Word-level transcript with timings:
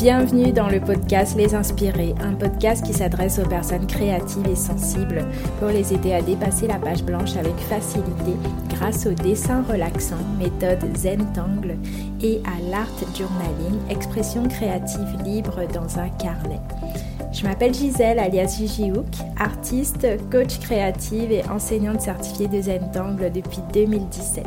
Bienvenue 0.00 0.50
dans 0.50 0.70
le 0.70 0.80
podcast 0.80 1.36
Les 1.36 1.54
Inspirés, 1.54 2.14
un 2.22 2.32
podcast 2.32 2.82
qui 2.82 2.94
s'adresse 2.94 3.38
aux 3.38 3.46
personnes 3.46 3.86
créatives 3.86 4.48
et 4.50 4.56
sensibles 4.56 5.26
pour 5.58 5.68
les 5.68 5.92
aider 5.92 6.14
à 6.14 6.22
dépasser 6.22 6.66
la 6.66 6.78
page 6.78 7.04
blanche 7.04 7.36
avec 7.36 7.54
facilité 7.68 8.32
grâce 8.70 9.04
au 9.04 9.12
dessin 9.12 9.62
relaxant, 9.62 10.16
méthode 10.38 10.96
Zentangle 10.96 11.76
et 12.22 12.40
à 12.46 12.70
l'art 12.70 12.88
journaling, 13.14 13.78
expression 13.90 14.48
créative 14.48 15.22
libre 15.22 15.68
dans 15.74 15.98
un 15.98 16.08
carnet. 16.08 16.60
Je 17.30 17.44
m'appelle 17.44 17.74
Gisèle 17.74 18.20
alias 18.20 18.56
Gigi 18.56 18.90
Hook, 18.90 19.04
artiste, 19.38 20.06
coach 20.30 20.60
créative 20.60 21.30
et 21.30 21.44
enseignante 21.50 22.00
certifiée 22.00 22.48
de 22.48 22.62
Zentangle 22.62 23.30
depuis 23.30 23.60
2017 23.74 24.46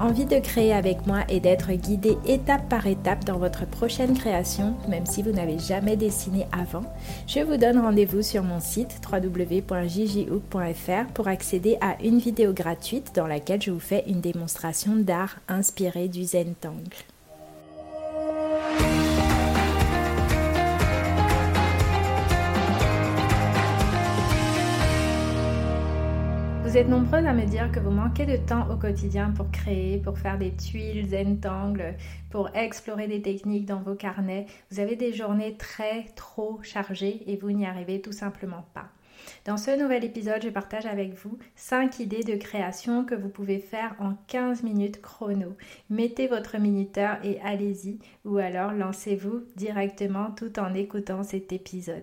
envie 0.00 0.26
de 0.26 0.38
créer 0.38 0.72
avec 0.72 1.06
moi 1.06 1.20
et 1.28 1.40
d'être 1.40 1.72
guidé 1.72 2.16
étape 2.26 2.68
par 2.68 2.86
étape 2.86 3.24
dans 3.24 3.38
votre 3.38 3.66
prochaine 3.66 4.16
création, 4.16 4.74
même 4.88 5.06
si 5.06 5.22
vous 5.22 5.32
n'avez 5.32 5.58
jamais 5.58 5.96
dessiné 5.96 6.46
avant, 6.52 6.84
je 7.26 7.40
vous 7.40 7.56
donne 7.56 7.78
rendez-vous 7.78 8.22
sur 8.22 8.42
mon 8.42 8.60
site 8.60 9.00
www.jjhook.fr 9.10 11.12
pour 11.14 11.28
accéder 11.28 11.78
à 11.80 11.96
une 12.02 12.18
vidéo 12.18 12.52
gratuite 12.52 13.12
dans 13.14 13.26
laquelle 13.26 13.62
je 13.62 13.70
vous 13.70 13.80
fais 13.80 14.04
une 14.06 14.20
démonstration 14.20 14.96
d'art 14.96 15.36
inspirée 15.48 16.08
du 16.08 16.24
Zentangle. 16.24 17.13
Vous 26.74 26.80
êtes 26.80 26.88
nombreux 26.88 27.24
à 27.24 27.32
me 27.32 27.46
dire 27.46 27.70
que 27.70 27.78
vous 27.78 27.92
manquez 27.92 28.26
de 28.26 28.36
temps 28.36 28.68
au 28.68 28.76
quotidien 28.76 29.30
pour 29.30 29.48
créer, 29.52 29.98
pour 29.98 30.18
faire 30.18 30.38
des 30.38 30.50
tuiles, 30.56 31.08
zentangles, 31.08 31.94
pour 32.30 32.50
explorer 32.52 33.06
des 33.06 33.22
techniques 33.22 33.66
dans 33.66 33.80
vos 33.80 33.94
carnets. 33.94 34.46
Vous 34.72 34.80
avez 34.80 34.96
des 34.96 35.12
journées 35.12 35.56
très 35.56 36.06
trop 36.16 36.58
chargées 36.64 37.22
et 37.28 37.36
vous 37.36 37.52
n'y 37.52 37.64
arrivez 37.64 38.00
tout 38.00 38.10
simplement 38.10 38.64
pas. 38.74 38.88
Dans 39.44 39.56
ce 39.56 39.80
nouvel 39.80 40.02
épisode, 40.02 40.42
je 40.42 40.48
partage 40.48 40.86
avec 40.86 41.14
vous 41.14 41.38
5 41.54 42.00
idées 42.00 42.24
de 42.24 42.34
création 42.34 43.04
que 43.04 43.14
vous 43.14 43.28
pouvez 43.28 43.60
faire 43.60 43.94
en 44.00 44.14
15 44.26 44.64
minutes 44.64 45.00
chrono. 45.00 45.54
Mettez 45.90 46.26
votre 46.26 46.58
minuteur 46.58 47.18
et 47.22 47.38
allez-y, 47.44 48.00
ou 48.24 48.38
alors 48.38 48.72
lancez-vous 48.72 49.44
directement 49.54 50.32
tout 50.32 50.58
en 50.58 50.74
écoutant 50.74 51.22
cet 51.22 51.52
épisode. 51.52 52.02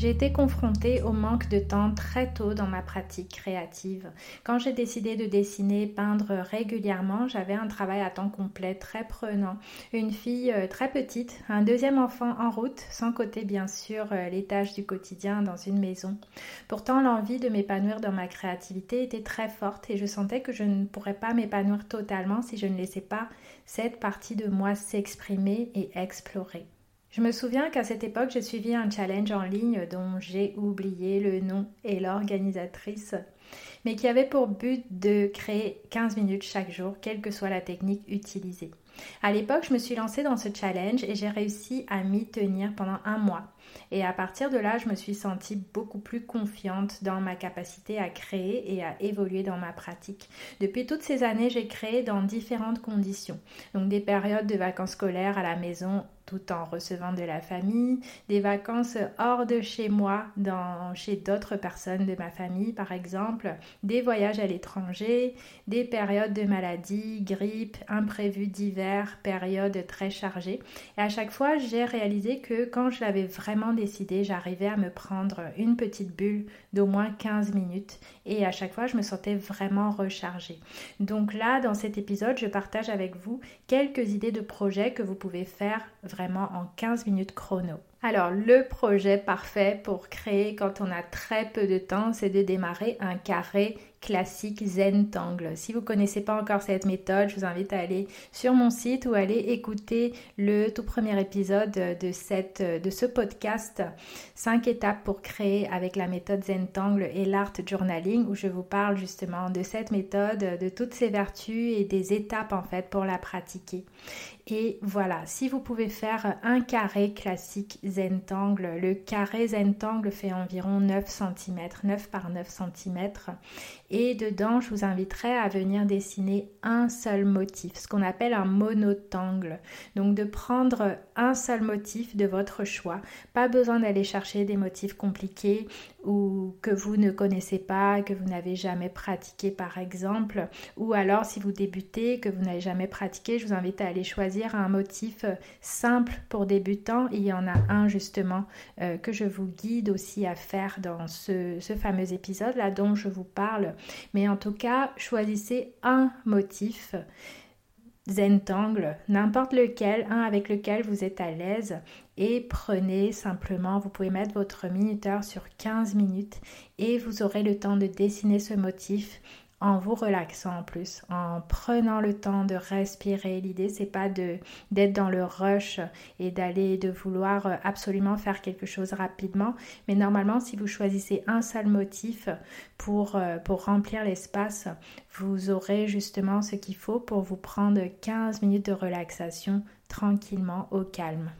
J'ai 0.00 0.08
été 0.08 0.32
confrontée 0.32 1.02
au 1.02 1.12
manque 1.12 1.50
de 1.50 1.58
temps 1.58 1.92
très 1.94 2.32
tôt 2.32 2.54
dans 2.54 2.66
ma 2.66 2.80
pratique 2.80 3.28
créative. 3.28 4.10
Quand 4.44 4.58
j'ai 4.58 4.72
décidé 4.72 5.14
de 5.14 5.26
dessiner, 5.26 5.86
peindre 5.86 6.36
régulièrement, 6.36 7.28
j'avais 7.28 7.52
un 7.52 7.66
travail 7.66 8.00
à 8.00 8.08
temps 8.08 8.30
complet 8.30 8.74
très 8.74 9.06
prenant, 9.06 9.58
une 9.92 10.10
fille 10.10 10.52
euh, 10.52 10.66
très 10.66 10.90
petite, 10.90 11.42
un 11.50 11.60
deuxième 11.60 11.98
enfant 11.98 12.34
en 12.40 12.50
route, 12.50 12.82
sans 12.90 13.12
côté 13.12 13.44
bien 13.44 13.66
sûr 13.66 14.06
euh, 14.12 14.30
les 14.30 14.46
tâches 14.46 14.72
du 14.72 14.86
quotidien 14.86 15.42
dans 15.42 15.58
une 15.58 15.78
maison. 15.78 16.16
Pourtant, 16.66 17.02
l'envie 17.02 17.38
de 17.38 17.50
m'épanouir 17.50 18.00
dans 18.00 18.10
ma 18.10 18.26
créativité 18.26 19.02
était 19.02 19.22
très 19.22 19.50
forte 19.50 19.90
et 19.90 19.98
je 19.98 20.06
sentais 20.06 20.40
que 20.40 20.52
je 20.52 20.64
ne 20.64 20.86
pourrais 20.86 21.12
pas 21.12 21.34
m'épanouir 21.34 21.86
totalement 21.86 22.40
si 22.40 22.56
je 22.56 22.66
ne 22.66 22.78
laissais 22.78 23.02
pas 23.02 23.28
cette 23.66 24.00
partie 24.00 24.34
de 24.34 24.48
moi 24.48 24.74
s'exprimer 24.74 25.70
et 25.74 25.90
explorer. 25.94 26.64
Je 27.10 27.20
me 27.20 27.32
souviens 27.32 27.70
qu'à 27.70 27.82
cette 27.82 28.04
époque, 28.04 28.30
j'ai 28.30 28.40
suivi 28.40 28.72
un 28.72 28.88
challenge 28.88 29.32
en 29.32 29.42
ligne 29.42 29.84
dont 29.90 30.20
j'ai 30.20 30.54
oublié 30.56 31.18
le 31.18 31.40
nom 31.40 31.66
et 31.82 31.98
l'organisatrice, 31.98 33.16
mais 33.84 33.96
qui 33.96 34.06
avait 34.06 34.28
pour 34.28 34.46
but 34.46 34.84
de 34.92 35.26
créer 35.26 35.82
15 35.90 36.16
minutes 36.16 36.44
chaque 36.44 36.70
jour, 36.70 36.94
quelle 37.00 37.20
que 37.20 37.32
soit 37.32 37.50
la 37.50 37.60
technique 37.60 38.04
utilisée. 38.06 38.70
À 39.22 39.32
l'époque, 39.32 39.64
je 39.66 39.72
me 39.72 39.78
suis 39.78 39.96
lancée 39.96 40.22
dans 40.22 40.36
ce 40.36 40.50
challenge 40.54 41.02
et 41.02 41.16
j'ai 41.16 41.28
réussi 41.28 41.84
à 41.88 42.04
m'y 42.04 42.26
tenir 42.26 42.74
pendant 42.76 42.98
un 43.04 43.18
mois. 43.18 43.42
Et 43.90 44.04
à 44.04 44.12
partir 44.12 44.50
de 44.50 44.58
là, 44.58 44.78
je 44.78 44.88
me 44.88 44.94
suis 44.94 45.14
sentie 45.14 45.56
beaucoup 45.56 45.98
plus 45.98 46.24
confiante 46.24 47.02
dans 47.02 47.20
ma 47.20 47.34
capacité 47.34 47.98
à 47.98 48.08
créer 48.08 48.72
et 48.72 48.84
à 48.84 49.00
évoluer 49.00 49.42
dans 49.42 49.58
ma 49.58 49.72
pratique. 49.72 50.28
Depuis 50.60 50.86
toutes 50.86 51.02
ces 51.02 51.24
années, 51.24 51.50
j'ai 51.50 51.66
créé 51.66 52.02
dans 52.02 52.22
différentes 52.22 52.82
conditions. 52.82 53.40
Donc 53.74 53.88
des 53.88 54.00
périodes 54.00 54.46
de 54.46 54.56
vacances 54.56 54.92
scolaires 54.92 55.38
à 55.38 55.42
la 55.42 55.56
maison 55.56 56.04
tout 56.30 56.52
en 56.52 56.64
recevant 56.64 57.12
de 57.12 57.24
la 57.24 57.40
famille, 57.40 57.98
des 58.28 58.38
vacances 58.38 58.96
hors 59.18 59.46
de 59.46 59.60
chez 59.60 59.88
moi, 59.88 60.26
dans, 60.36 60.94
chez 60.94 61.16
d'autres 61.16 61.56
personnes 61.56 62.06
de 62.06 62.14
ma 62.16 62.30
famille 62.30 62.72
par 62.72 62.92
exemple, 62.92 63.56
des 63.82 64.00
voyages 64.00 64.38
à 64.38 64.46
l'étranger, 64.46 65.34
des 65.66 65.82
périodes 65.82 66.32
de 66.32 66.44
maladie, 66.44 67.22
grippe, 67.22 67.78
imprévus 67.88 68.46
divers, 68.46 69.18
périodes 69.24 69.84
très 69.88 70.10
chargées. 70.10 70.60
Et 70.96 71.00
à 71.00 71.08
chaque 71.08 71.32
fois, 71.32 71.58
j'ai 71.58 71.84
réalisé 71.84 72.38
que 72.38 72.64
quand 72.64 72.90
je 72.90 73.00
l'avais 73.00 73.26
vraiment 73.26 73.72
décidé, 73.72 74.22
j'arrivais 74.22 74.68
à 74.68 74.76
me 74.76 74.90
prendre 74.90 75.40
une 75.58 75.76
petite 75.76 76.14
bulle 76.14 76.46
d'au 76.72 76.86
moins 76.86 77.10
15 77.10 77.54
minutes 77.54 77.98
et 78.24 78.46
à 78.46 78.52
chaque 78.52 78.72
fois, 78.72 78.86
je 78.86 78.96
me 78.96 79.02
sentais 79.02 79.34
vraiment 79.34 79.90
rechargée. 79.90 80.60
Donc 81.00 81.34
là, 81.34 81.60
dans 81.60 81.74
cet 81.74 81.98
épisode, 81.98 82.38
je 82.38 82.46
partage 82.46 82.88
avec 82.88 83.16
vous 83.16 83.40
quelques 83.66 84.10
idées 84.10 84.30
de 84.30 84.40
projets 84.40 84.92
que 84.92 85.02
vous 85.02 85.16
pouvez 85.16 85.44
faire 85.44 85.82
vraiment 86.02 86.48
en 86.52 86.66
15 86.76 87.06
minutes 87.06 87.34
chrono. 87.34 87.80
Alors, 88.02 88.30
le 88.30 88.66
projet 88.66 89.18
parfait 89.18 89.78
pour 89.84 90.08
créer 90.08 90.56
quand 90.56 90.80
on 90.80 90.90
a 90.90 91.02
très 91.02 91.50
peu 91.50 91.66
de 91.66 91.76
temps, 91.76 92.14
c'est 92.14 92.30
de 92.30 92.40
démarrer 92.40 92.96
un 92.98 93.16
carré 93.16 93.76
classique 94.00 94.66
Zentangle. 94.66 95.50
Si 95.56 95.72
vous 95.72 95.80
ne 95.80 95.84
connaissez 95.84 96.22
pas 96.22 96.40
encore 96.40 96.62
cette 96.62 96.86
méthode, 96.86 97.28
je 97.28 97.36
vous 97.36 97.44
invite 97.44 97.72
à 97.72 97.80
aller 97.80 98.08
sur 98.32 98.54
mon 98.54 98.70
site 98.70 99.06
ou 99.06 99.14
aller 99.14 99.34
écouter 99.34 100.14
le 100.38 100.70
tout 100.70 100.82
premier 100.82 101.20
épisode 101.20 101.72
de, 101.72 102.12
cette, 102.12 102.62
ce 102.90 103.06
podcast 103.06 103.82
5 104.34 104.66
étapes 104.68 105.04
pour 105.04 105.20
créer 105.20 105.68
avec 105.68 105.96
la 105.96 106.08
méthode 106.08 106.42
Zentangle 106.44 107.10
et 107.14 107.26
l'art 107.26 107.52
journaling 107.66 108.26
où 108.26 108.34
je 108.34 108.46
vous 108.46 108.62
parle 108.62 108.96
justement 108.96 109.50
de 109.50 109.62
cette 109.62 109.90
méthode, 109.90 110.58
de 110.58 110.68
toutes 110.70 110.94
ses 110.94 111.10
vertus 111.10 111.78
et 111.78 111.84
des 111.84 112.14
étapes 112.14 112.54
en 112.54 112.62
fait 112.62 112.88
pour 112.88 113.04
la 113.04 113.18
pratiquer. 113.18 113.84
Et 114.46 114.78
voilà, 114.82 115.20
si 115.26 115.48
vous 115.48 115.60
pouvez 115.60 115.88
faire 115.88 116.36
un 116.42 116.60
carré 116.60 117.12
classique 117.12 117.78
Zentangle, 117.90 118.78
le 118.80 118.94
carré 118.94 119.48
Zentangle 119.48 120.10
fait 120.10 120.32
environ 120.32 120.80
9 120.80 121.06
cm, 121.06 121.58
9 121.84 122.08
par 122.08 122.30
9 122.30 122.48
cm. 122.48 123.10
Et 123.90 124.14
dedans, 124.14 124.60
je 124.60 124.70
vous 124.70 124.84
inviterai 124.84 125.36
à 125.36 125.48
venir 125.48 125.84
dessiner 125.84 126.48
un 126.62 126.88
seul 126.88 127.24
motif, 127.24 127.74
ce 127.74 127.88
qu'on 127.88 128.02
appelle 128.02 128.34
un 128.34 128.44
monotangle. 128.44 129.58
Donc 129.96 130.14
de 130.14 130.24
prendre 130.24 130.96
un 131.16 131.34
seul 131.34 131.62
motif 131.62 132.16
de 132.16 132.26
votre 132.26 132.64
choix. 132.64 133.00
Pas 133.32 133.48
besoin 133.48 133.80
d'aller 133.80 134.04
chercher 134.04 134.44
des 134.44 134.56
motifs 134.56 134.94
compliqués 134.94 135.66
ou 136.04 136.54
que 136.62 136.70
vous 136.70 136.96
ne 136.96 137.10
connaissez 137.10 137.58
pas, 137.58 138.00
que 138.02 138.14
vous 138.14 138.24
n'avez 138.24 138.56
jamais 138.56 138.88
pratiqué 138.88 139.50
par 139.50 139.78
exemple. 139.78 140.48
Ou 140.76 140.92
alors 140.92 141.24
si 141.24 141.40
vous 141.40 141.52
débutez, 141.52 142.20
que 142.20 142.28
vous 142.28 142.42
n'avez 142.42 142.60
jamais 142.60 142.86
pratiqué, 142.86 143.38
je 143.38 143.46
vous 143.46 143.52
invite 143.52 143.80
à 143.80 143.88
aller 143.88 144.04
choisir 144.04 144.54
un 144.54 144.68
motif 144.68 145.24
simple 145.60 146.12
pour 146.28 146.46
débutants. 146.46 147.08
Il 147.12 147.22
y 147.22 147.32
en 147.32 147.46
a 147.46 147.54
un 147.68 147.79
justement 147.88 148.44
euh, 148.80 148.96
que 148.96 149.12
je 149.12 149.24
vous 149.24 149.46
guide 149.46 149.90
aussi 149.90 150.26
à 150.26 150.34
faire 150.34 150.78
dans 150.80 151.06
ce, 151.06 151.58
ce 151.60 151.74
fameux 151.74 152.12
épisode 152.12 152.56
là 152.56 152.70
dont 152.70 152.94
je 152.94 153.08
vous 153.08 153.24
parle. 153.24 153.74
Mais 154.14 154.28
en 154.28 154.36
tout 154.36 154.52
cas, 154.52 154.92
choisissez 154.96 155.74
un 155.82 156.12
motif. 156.24 156.94
Zentangle, 158.08 158.96
n'importe 159.08 159.52
lequel, 159.52 160.06
un 160.10 160.22
avec 160.22 160.48
lequel 160.48 160.82
vous 160.82 161.04
êtes 161.04 161.20
à 161.20 161.30
l'aise 161.30 161.78
et 162.16 162.40
prenez 162.40 163.12
simplement, 163.12 163.78
vous 163.78 163.88
pouvez 163.88 164.10
mettre 164.10 164.34
votre 164.34 164.68
minuteur 164.68 165.22
sur 165.22 165.42
15 165.58 165.94
minutes 165.94 166.40
et 166.78 166.98
vous 166.98 167.22
aurez 167.22 167.42
le 167.42 167.58
temps 167.58 167.76
de 167.76 167.86
dessiner 167.86 168.38
ce 168.38 168.54
motif 168.54 169.20
en 169.60 169.78
vous 169.78 169.94
relaxant 169.94 170.58
en 170.58 170.62
plus, 170.62 171.02
en 171.10 171.40
prenant 171.40 172.00
le 172.00 172.14
temps 172.14 172.44
de 172.44 172.54
respirer. 172.54 173.40
L'idée 173.40 173.68
c'est 173.68 173.86
pas 173.86 174.08
de 174.08 174.38
d'être 174.70 174.92
dans 174.92 175.10
le 175.10 175.24
rush 175.24 175.80
et 176.18 176.30
d'aller 176.30 176.78
de 176.78 176.90
vouloir 176.90 177.46
euh, 177.46 177.56
absolument 177.62 178.16
faire 178.16 178.40
quelque 178.40 178.66
chose 178.66 178.92
rapidement, 178.92 179.54
mais 179.88 179.94
normalement 179.94 180.40
si 180.40 180.56
vous 180.56 180.66
choisissez 180.66 181.22
un 181.26 181.42
seul 181.42 181.66
motif 181.66 182.28
pour 182.78 183.16
euh, 183.16 183.38
pour 183.38 183.64
remplir 183.64 184.04
l'espace, 184.04 184.68
vous 185.14 185.50
aurez 185.50 185.86
justement 185.88 186.42
ce 186.42 186.56
qu'il 186.56 186.76
faut 186.76 187.00
pour 187.00 187.22
vous 187.22 187.36
prendre 187.36 187.80
15 188.00 188.42
minutes 188.42 188.66
de 188.66 188.72
relaxation 188.72 189.62
tranquillement 189.88 190.68
au 190.70 190.84
calme. 190.84 191.30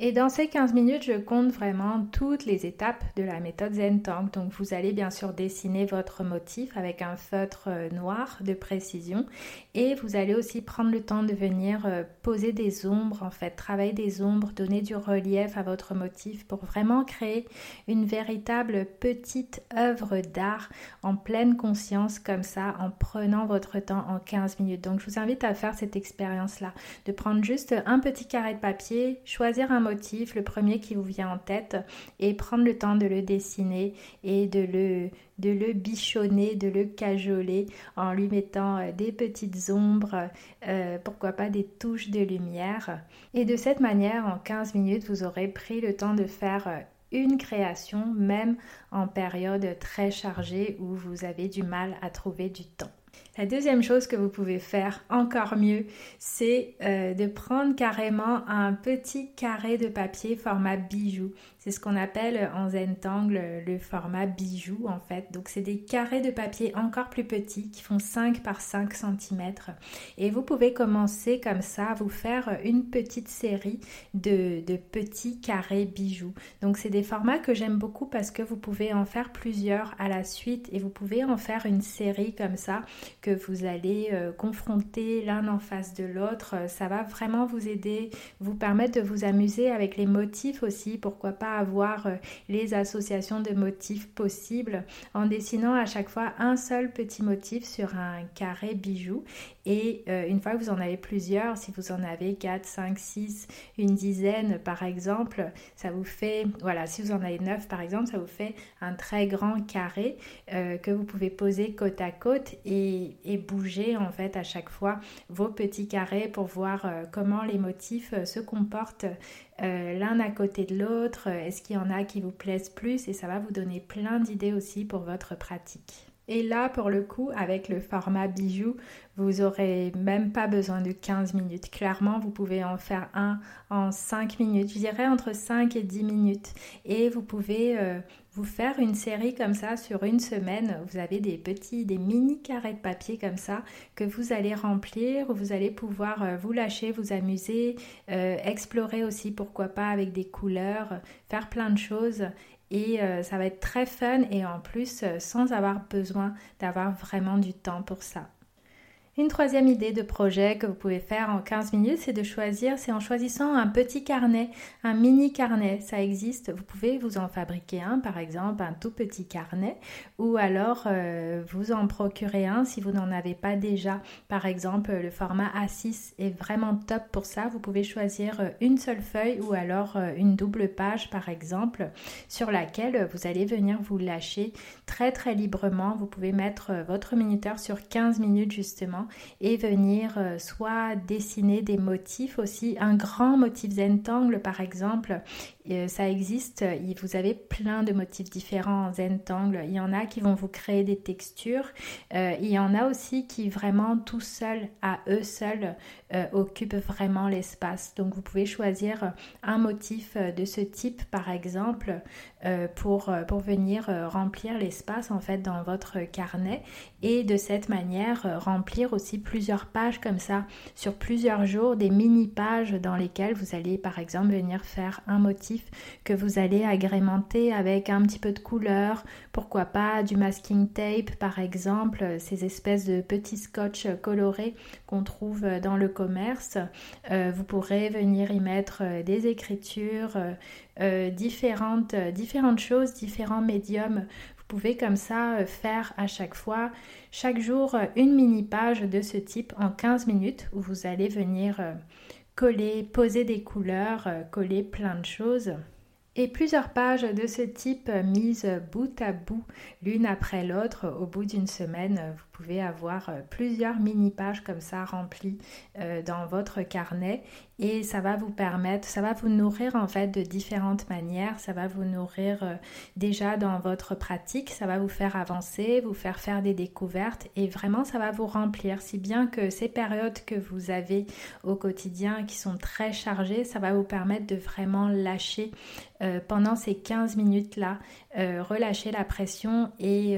Et 0.00 0.12
dans 0.12 0.28
ces 0.28 0.46
15 0.46 0.74
minutes, 0.74 1.02
je 1.02 1.14
compte 1.14 1.50
vraiment 1.50 2.06
toutes 2.12 2.44
les 2.44 2.66
étapes 2.66 3.02
de 3.16 3.24
la 3.24 3.40
méthode 3.40 3.74
Zentank. 3.74 4.32
Donc 4.32 4.52
vous 4.52 4.72
allez 4.72 4.92
bien 4.92 5.10
sûr 5.10 5.32
dessiner 5.32 5.86
votre 5.86 6.22
motif 6.22 6.76
avec 6.76 7.02
un 7.02 7.16
feutre 7.16 7.64
euh, 7.66 7.90
noir 7.90 8.38
de 8.40 8.54
précision 8.54 9.26
et 9.74 9.96
vous 9.96 10.14
allez 10.14 10.36
aussi 10.36 10.62
prendre 10.62 10.92
le 10.92 11.00
temps 11.00 11.24
de 11.24 11.34
venir 11.34 11.84
euh, 11.84 12.04
poser 12.22 12.52
des 12.52 12.86
ombres, 12.86 13.24
en 13.24 13.32
fait, 13.32 13.50
travailler 13.50 13.92
des 13.92 14.22
ombres, 14.22 14.52
donner 14.54 14.82
du 14.82 14.94
relief 14.94 15.56
à 15.56 15.62
votre 15.62 15.96
motif 15.96 16.46
pour 16.46 16.64
vraiment 16.64 17.04
créer 17.04 17.48
une 17.88 18.04
véritable 18.04 18.86
petite 19.00 19.64
œuvre 19.76 20.20
d'art 20.20 20.68
en 21.02 21.16
pleine 21.16 21.56
conscience 21.56 22.20
comme 22.20 22.44
ça, 22.44 22.76
en 22.78 22.92
prenant 22.92 23.46
votre 23.46 23.80
temps 23.80 24.04
en 24.08 24.20
15 24.20 24.60
minutes. 24.60 24.84
Donc 24.84 25.00
je 25.00 25.06
vous 25.06 25.18
invite 25.18 25.42
à 25.42 25.54
faire 25.54 25.74
cette 25.74 25.96
expérience-là, 25.96 26.72
de 27.04 27.10
prendre 27.10 27.42
juste 27.42 27.74
un 27.84 27.98
petit 27.98 28.28
carré 28.28 28.54
de 28.54 28.60
papier, 28.60 29.20
choisir 29.24 29.72
un 29.72 29.87
le 29.90 30.42
premier 30.42 30.80
qui 30.80 30.94
vous 30.94 31.02
vient 31.02 31.30
en 31.30 31.38
tête, 31.38 31.76
et 32.18 32.34
prendre 32.34 32.64
le 32.64 32.78
temps 32.78 32.96
de 32.96 33.06
le 33.06 33.22
dessiner 33.22 33.94
et 34.24 34.46
de 34.46 34.60
le, 34.60 35.10
de 35.38 35.50
le 35.50 35.72
bichonner, 35.72 36.56
de 36.56 36.68
le 36.68 36.84
cajoler 36.84 37.66
en 37.96 38.12
lui 38.12 38.28
mettant 38.28 38.78
euh, 38.78 38.92
des 38.92 39.12
petites 39.12 39.70
ombres, 39.70 40.28
euh, 40.66 40.98
pourquoi 41.02 41.32
pas 41.32 41.48
des 41.50 41.64
touches 41.64 42.10
de 42.10 42.20
lumière. 42.20 43.00
Et 43.34 43.44
de 43.44 43.56
cette 43.56 43.80
manière, 43.80 44.26
en 44.26 44.38
15 44.38 44.74
minutes, 44.74 45.08
vous 45.08 45.24
aurez 45.24 45.48
pris 45.48 45.80
le 45.80 45.96
temps 45.96 46.14
de 46.14 46.24
faire 46.24 46.68
euh, 46.68 46.78
une 47.12 47.38
création, 47.38 48.06
même 48.14 48.56
en 48.90 49.06
période 49.06 49.76
très 49.80 50.10
chargée 50.10 50.76
où 50.80 50.94
vous 50.94 51.24
avez 51.24 51.48
du 51.48 51.62
mal 51.62 51.96
à 52.02 52.10
trouver 52.10 52.50
du 52.50 52.64
temps. 52.64 52.90
La 53.38 53.46
deuxième 53.46 53.84
chose 53.84 54.08
que 54.08 54.16
vous 54.16 54.28
pouvez 54.28 54.58
faire 54.58 55.04
encore 55.10 55.56
mieux, 55.56 55.86
c'est 56.18 56.74
euh, 56.82 57.14
de 57.14 57.28
prendre 57.28 57.76
carrément 57.76 58.42
un 58.48 58.72
petit 58.72 59.30
carré 59.36 59.78
de 59.78 59.86
papier 59.86 60.34
format 60.34 60.76
bijou. 60.76 61.30
C'est 61.58 61.70
ce 61.70 61.78
qu'on 61.78 61.96
appelle 61.96 62.50
en 62.56 62.70
Zentangle 62.70 63.62
le 63.64 63.78
format 63.78 64.26
bijou 64.26 64.88
en 64.88 64.98
fait. 64.98 65.26
Donc 65.30 65.48
c'est 65.48 65.60
des 65.60 65.78
carrés 65.78 66.20
de 66.20 66.32
papier 66.32 66.74
encore 66.74 67.10
plus 67.10 67.22
petits 67.22 67.70
qui 67.70 67.80
font 67.80 68.00
5 68.00 68.42
par 68.42 68.60
5 68.60 68.92
cm. 68.92 69.52
Et 70.16 70.30
vous 70.30 70.42
pouvez 70.42 70.72
commencer 70.72 71.38
comme 71.38 71.62
ça 71.62 71.90
à 71.90 71.94
vous 71.94 72.08
faire 72.08 72.58
une 72.64 72.86
petite 72.90 73.28
série 73.28 73.78
de, 74.14 74.64
de 74.66 74.76
petits 74.76 75.40
carrés 75.40 75.84
bijoux. 75.84 76.34
Donc 76.60 76.76
c'est 76.76 76.90
des 76.90 77.04
formats 77.04 77.38
que 77.38 77.54
j'aime 77.54 77.76
beaucoup 77.76 78.06
parce 78.06 78.32
que 78.32 78.42
vous 78.42 78.56
pouvez 78.56 78.92
en 78.92 79.04
faire 79.04 79.30
plusieurs 79.30 79.94
à 80.00 80.08
la 80.08 80.24
suite 80.24 80.68
et 80.72 80.80
vous 80.80 80.90
pouvez 80.90 81.22
en 81.22 81.36
faire 81.36 81.66
une 81.66 81.82
série 81.82 82.34
comme 82.34 82.56
ça 82.56 82.82
que 83.20 83.30
vous 83.30 83.64
allez 83.64 84.08
euh, 84.12 84.32
confronter 84.32 85.24
l'un 85.24 85.48
en 85.48 85.58
face 85.58 85.94
de 85.94 86.04
l'autre. 86.04 86.54
Euh, 86.54 86.68
ça 86.68 86.88
va 86.88 87.02
vraiment 87.02 87.46
vous 87.46 87.68
aider, 87.68 88.10
vous 88.40 88.54
permettre 88.54 89.00
de 89.00 89.06
vous 89.06 89.24
amuser 89.24 89.70
avec 89.70 89.96
les 89.96 90.06
motifs 90.06 90.62
aussi. 90.62 90.98
Pourquoi 90.98 91.32
pas 91.32 91.56
avoir 91.56 92.06
euh, 92.06 92.14
les 92.48 92.74
associations 92.74 93.40
de 93.40 93.52
motifs 93.52 94.08
possibles 94.08 94.84
en 95.14 95.26
dessinant 95.26 95.74
à 95.74 95.86
chaque 95.86 96.08
fois 96.08 96.32
un 96.38 96.56
seul 96.56 96.92
petit 96.92 97.22
motif 97.22 97.64
sur 97.64 97.96
un 97.96 98.22
carré 98.34 98.74
bijou. 98.74 99.24
Et 99.70 100.04
une 100.06 100.40
fois 100.40 100.52
que 100.52 100.64
vous 100.64 100.70
en 100.70 100.80
avez 100.80 100.96
plusieurs, 100.96 101.58
si 101.58 101.72
vous 101.76 101.92
en 101.92 102.02
avez 102.02 102.36
4, 102.36 102.64
5, 102.64 102.98
6, 102.98 103.48
une 103.76 103.94
dizaine 103.94 104.58
par 104.58 104.82
exemple, 104.82 105.50
ça 105.76 105.90
vous 105.90 106.04
fait, 106.04 106.46
voilà, 106.62 106.86
si 106.86 107.02
vous 107.02 107.12
en 107.12 107.20
avez 107.20 107.38
9 107.38 107.68
par 107.68 107.82
exemple, 107.82 108.06
ça 108.06 108.16
vous 108.16 108.26
fait 108.26 108.54
un 108.80 108.94
très 108.94 109.26
grand 109.26 109.60
carré 109.66 110.16
que 110.50 110.90
vous 110.90 111.04
pouvez 111.04 111.28
poser 111.28 111.74
côte 111.74 112.00
à 112.00 112.10
côte 112.10 112.54
et, 112.64 112.97
et 113.24 113.38
bouger 113.38 113.96
en 113.96 114.10
fait 114.10 114.36
à 114.36 114.42
chaque 114.42 114.68
fois 114.68 115.00
vos 115.28 115.48
petits 115.48 115.88
carrés 115.88 116.28
pour 116.28 116.46
voir 116.46 116.84
euh, 116.84 117.04
comment 117.10 117.42
les 117.42 117.58
motifs 117.58 118.12
euh, 118.12 118.24
se 118.24 118.40
comportent 118.40 119.06
euh, 119.62 119.98
l'un 119.98 120.20
à 120.20 120.30
côté 120.30 120.64
de 120.64 120.76
l'autre. 120.76 121.28
Est-ce 121.28 121.62
qu'il 121.62 121.76
y 121.76 121.78
en 121.78 121.90
a 121.90 122.04
qui 122.04 122.20
vous 122.20 122.30
plaisent 122.30 122.70
plus? 122.70 123.08
Et 123.08 123.12
ça 123.12 123.26
va 123.26 123.38
vous 123.38 123.52
donner 123.52 123.80
plein 123.80 124.20
d'idées 124.20 124.52
aussi 124.52 124.84
pour 124.84 125.00
votre 125.00 125.36
pratique. 125.36 126.07
Et 126.28 126.42
là, 126.42 126.68
pour 126.68 126.90
le 126.90 127.02
coup, 127.02 127.30
avec 127.34 127.68
le 127.68 127.80
format 127.80 128.28
bijou, 128.28 128.76
vous 129.16 129.40
aurez 129.40 129.92
même 129.96 130.30
pas 130.30 130.46
besoin 130.46 130.80
de 130.80 130.92
15 130.92 131.34
minutes. 131.34 131.70
Clairement, 131.70 132.18
vous 132.18 132.30
pouvez 132.30 132.62
en 132.62 132.76
faire 132.76 133.08
un 133.14 133.40
en 133.70 133.90
5 133.90 134.38
minutes. 134.38 134.72
Je 134.72 134.78
dirais 134.78 135.06
entre 135.06 135.34
5 135.34 135.74
et 135.74 135.82
10 135.82 136.04
minutes. 136.04 136.54
Et 136.84 137.08
vous 137.08 137.22
pouvez 137.22 137.76
vous 138.38 138.44
faire 138.44 138.78
une 138.78 138.94
série 138.94 139.34
comme 139.34 139.52
ça 139.52 139.76
sur 139.76 140.04
une 140.04 140.20
semaine. 140.20 140.78
Vous 140.88 140.98
avez 140.98 141.18
des 141.18 141.36
petits, 141.36 141.84
des 141.84 141.98
mini 141.98 142.40
carrés 142.40 142.74
de 142.74 142.78
papier 142.78 143.18
comme 143.18 143.36
ça 143.36 143.64
que 143.96 144.04
vous 144.04 144.32
allez 144.32 144.54
remplir, 144.54 145.32
vous 145.32 145.52
allez 145.52 145.72
pouvoir 145.72 146.22
euh, 146.22 146.36
vous 146.36 146.52
lâcher, 146.52 146.92
vous 146.92 147.12
amuser, 147.12 147.74
euh, 148.10 148.36
explorer 148.44 149.02
aussi 149.02 149.32
pourquoi 149.32 149.66
pas 149.66 149.88
avec 149.88 150.12
des 150.12 150.24
couleurs, 150.24 151.00
faire 151.28 151.48
plein 151.48 151.70
de 151.70 151.78
choses 151.78 152.26
et 152.70 153.02
euh, 153.02 153.22
ça 153.22 153.38
va 153.38 153.46
être 153.46 153.60
très 153.60 153.86
fun 153.86 154.22
et 154.30 154.44
en 154.44 154.60
plus 154.60 155.04
sans 155.18 155.52
avoir 155.52 155.80
besoin 155.88 156.34
d'avoir 156.60 156.92
vraiment 156.92 157.38
du 157.38 157.54
temps 157.54 157.82
pour 157.82 158.02
ça. 158.02 158.28
Une 159.18 159.26
troisième 159.26 159.66
idée 159.66 159.90
de 159.90 160.02
projet 160.02 160.58
que 160.58 160.66
vous 160.66 160.74
pouvez 160.74 161.00
faire 161.00 161.30
en 161.30 161.40
15 161.40 161.72
minutes, 161.72 161.98
c'est 161.98 162.12
de 162.12 162.22
choisir, 162.22 162.78
c'est 162.78 162.92
en 162.92 163.00
choisissant 163.00 163.52
un 163.52 163.66
petit 163.66 164.04
carnet, 164.04 164.50
un 164.84 164.94
mini 164.94 165.32
carnet. 165.32 165.80
Ça 165.80 166.00
existe, 166.00 166.52
vous 166.56 166.62
pouvez 166.62 166.98
vous 166.98 167.18
en 167.18 167.26
fabriquer 167.26 167.82
un, 167.82 167.98
par 167.98 168.16
exemple, 168.18 168.62
un 168.62 168.74
tout 168.74 168.92
petit 168.92 169.26
carnet, 169.26 169.76
ou 170.18 170.36
alors 170.36 170.84
euh, 170.86 171.42
vous 171.50 171.72
en 171.72 171.88
procurer 171.88 172.46
un 172.46 172.64
si 172.64 172.80
vous 172.80 172.92
n'en 172.92 173.10
avez 173.10 173.34
pas 173.34 173.56
déjà. 173.56 174.00
Par 174.28 174.46
exemple, 174.46 174.92
le 174.92 175.10
format 175.10 175.48
A6 175.48 176.12
est 176.20 176.38
vraiment 176.38 176.76
top 176.76 177.02
pour 177.10 177.24
ça. 177.24 177.48
Vous 177.48 177.58
pouvez 177.58 177.82
choisir 177.82 178.38
euh, 178.38 178.50
une 178.60 178.78
seule 178.78 179.02
feuille 179.02 179.40
ou 179.40 179.52
alors 179.52 179.96
euh, 179.96 180.12
une 180.16 180.36
double 180.36 180.68
page, 180.68 181.10
par 181.10 181.28
exemple, 181.28 181.90
sur 182.28 182.52
laquelle 182.52 183.08
vous 183.12 183.26
allez 183.26 183.46
venir 183.46 183.78
vous 183.82 183.98
lâcher 183.98 184.52
très 184.86 185.10
très 185.10 185.34
librement. 185.34 185.96
Vous 185.98 186.06
pouvez 186.06 186.30
mettre 186.30 186.70
votre 186.86 187.16
minuteur 187.16 187.58
sur 187.58 187.88
15 187.88 188.20
minutes 188.20 188.52
justement 188.52 189.07
et 189.40 189.56
venir 189.56 190.14
euh, 190.16 190.38
soit 190.38 190.96
dessiner 190.96 191.62
des 191.62 191.78
motifs 191.78 192.38
aussi, 192.38 192.76
un 192.80 192.94
grand 192.94 193.36
motif 193.36 193.72
Zentangle 193.72 194.40
par 194.40 194.60
exemple, 194.60 195.20
euh, 195.70 195.88
ça 195.88 196.08
existe, 196.08 196.64
vous 197.02 197.16
avez 197.16 197.34
plein 197.34 197.82
de 197.82 197.92
motifs 197.92 198.30
différents 198.30 198.88
en 198.88 198.92
Zentangle, 198.92 199.62
il 199.64 199.72
y 199.72 199.80
en 199.80 199.92
a 199.92 200.06
qui 200.06 200.20
vont 200.20 200.34
vous 200.34 200.48
créer 200.48 200.84
des 200.84 200.96
textures, 200.98 201.68
euh, 202.14 202.34
il 202.40 202.48
y 202.48 202.58
en 202.58 202.74
a 202.74 202.86
aussi 202.88 203.26
qui 203.26 203.48
vraiment 203.48 203.98
tout 203.98 204.20
seuls, 204.20 204.68
à 204.82 205.00
eux 205.08 205.22
seuls, 205.22 205.76
occupent 206.32 206.76
vraiment 206.76 207.28
l'espace. 207.28 207.94
Donc 207.96 208.14
vous 208.14 208.22
pouvez 208.22 208.46
choisir 208.46 209.12
un 209.42 209.58
motif 209.58 210.16
de 210.16 210.44
ce 210.44 210.60
type 210.60 211.02
par 211.10 211.30
exemple 211.30 212.00
pour, 212.76 213.12
pour 213.26 213.40
venir 213.40 213.90
remplir 214.10 214.56
l'espace 214.58 215.10
en 215.10 215.20
fait 215.20 215.38
dans 215.38 215.62
votre 215.62 215.98
carnet 216.10 216.62
et 217.02 217.24
de 217.24 217.36
cette 217.36 217.68
manière 217.68 218.42
remplir 218.42 218.92
aussi 218.92 219.18
plusieurs 219.18 219.66
pages 219.66 220.00
comme 220.00 220.18
ça 220.18 220.46
sur 220.74 220.94
plusieurs 220.94 221.44
jours, 221.46 221.76
des 221.76 221.90
mini-pages 221.90 222.72
dans 222.72 222.96
lesquelles 222.96 223.34
vous 223.34 223.54
allez 223.54 223.78
par 223.78 223.98
exemple 223.98 224.32
venir 224.32 224.64
faire 224.64 225.00
un 225.06 225.18
motif 225.18 225.64
que 226.04 226.12
vous 226.12 226.38
allez 226.38 226.64
agrémenter 226.64 227.52
avec 227.52 227.90
un 227.90 228.02
petit 228.02 228.18
peu 228.18 228.32
de 228.32 228.38
couleur, 228.38 229.04
pourquoi 229.32 229.64
pas 229.64 230.02
du 230.02 230.16
masking 230.16 230.68
tape 230.68 231.16
par 231.16 231.38
exemple, 231.38 232.16
ces 232.18 232.44
espèces 232.44 232.86
de 232.86 233.00
petits 233.00 233.36
scotch 233.36 233.86
colorés 234.02 234.54
qu'on 234.86 235.02
trouve 235.02 235.46
dans 235.62 235.76
le 235.76 235.88
commerce. 235.98 236.58
Euh, 237.10 237.32
vous 237.34 237.44
pourrez 237.44 237.88
venir 237.88 238.30
y 238.30 238.40
mettre 238.40 239.02
des 239.04 239.26
écritures, 239.26 240.16
euh, 240.80 241.10
différentes, 241.10 241.94
différentes 242.12 242.60
choses, 242.60 242.94
différents 242.94 243.42
médiums 243.42 244.06
pouvez 244.48 244.76
comme 244.76 244.96
ça 244.96 245.36
euh, 245.36 245.46
faire 245.46 245.92
à 245.96 246.06
chaque 246.06 246.34
fois, 246.34 246.72
chaque 247.12 247.38
jour, 247.38 247.74
euh, 247.74 247.84
une 247.94 248.14
mini 248.14 248.42
page 248.42 248.80
de 248.80 249.02
ce 249.02 249.18
type 249.18 249.52
en 249.58 249.68
15 249.68 250.06
minutes 250.06 250.48
où 250.52 250.60
vous 250.60 250.86
allez 250.86 251.08
venir 251.08 251.60
euh, 251.60 251.74
coller, 252.34 252.82
poser 252.82 253.24
des 253.24 253.42
couleurs, 253.42 254.08
coller 254.30 254.62
plein 254.62 254.96
de 254.96 255.04
choses. 255.04 255.52
Et 256.16 256.26
plusieurs 256.26 256.70
pages 256.70 257.02
de 257.02 257.26
ce 257.26 257.42
type 257.42 257.90
mises 258.04 258.48
bout 258.72 259.00
à 259.00 259.12
bout, 259.12 259.44
l'une 259.82 260.06
après 260.06 260.44
l'autre, 260.44 260.92
au 261.00 261.06
bout 261.06 261.24
d'une 261.24 261.46
semaine, 261.46 262.00
vous 262.16 262.27
pouvez 262.42 262.62
avoir 262.62 263.10
plusieurs 263.30 263.78
mini-pages 263.80 264.42
comme 264.42 264.60
ça 264.60 264.84
remplies 264.84 265.38
dans 266.06 266.26
votre 266.26 266.62
carnet. 266.62 267.22
Et 267.60 267.82
ça 267.82 268.00
va 268.00 268.14
vous 268.14 268.30
permettre, 268.30 268.86
ça 268.86 269.02
va 269.02 269.14
vous 269.14 269.28
nourrir 269.28 269.74
en 269.74 269.88
fait 269.88 270.06
de 270.06 270.22
différentes 270.22 270.88
manières, 270.88 271.40
ça 271.40 271.52
va 271.52 271.66
vous 271.66 271.82
nourrir 271.82 272.38
euh, 272.44 272.54
déjà 272.96 273.36
dans 273.36 273.58
votre 273.58 273.96
pratique, 273.96 274.50
ça 274.50 274.66
va 274.66 274.78
vous 274.78 274.88
faire 274.88 275.16
avancer, 275.16 275.80
vous 275.80 275.92
faire 275.92 276.20
faire 276.20 276.40
des 276.40 276.54
découvertes. 276.54 277.26
Et 277.34 277.48
vraiment 277.48 277.82
ça 277.82 277.98
va 277.98 278.12
vous 278.12 278.28
remplir, 278.28 278.80
si 278.80 278.96
bien 278.96 279.26
que 279.26 279.50
ces 279.50 279.68
périodes 279.68 280.24
que 280.24 280.36
vous 280.36 280.70
avez 280.70 281.08
au 281.42 281.56
quotidien 281.56 282.22
qui 282.22 282.36
sont 282.36 282.56
très 282.56 282.92
chargées, 282.92 283.42
ça 283.42 283.58
va 283.58 283.72
vous 283.72 283.82
permettre 283.82 284.28
de 284.28 284.36
vraiment 284.36 284.86
lâcher 284.86 285.50
euh, 286.00 286.20
pendant 286.28 286.54
ces 286.54 286.76
15 286.76 287.16
minutes-là, 287.16 287.80
euh, 288.16 288.40
relâcher 288.40 288.92
la 288.92 289.02
pression 289.02 289.72
et, 289.80 290.16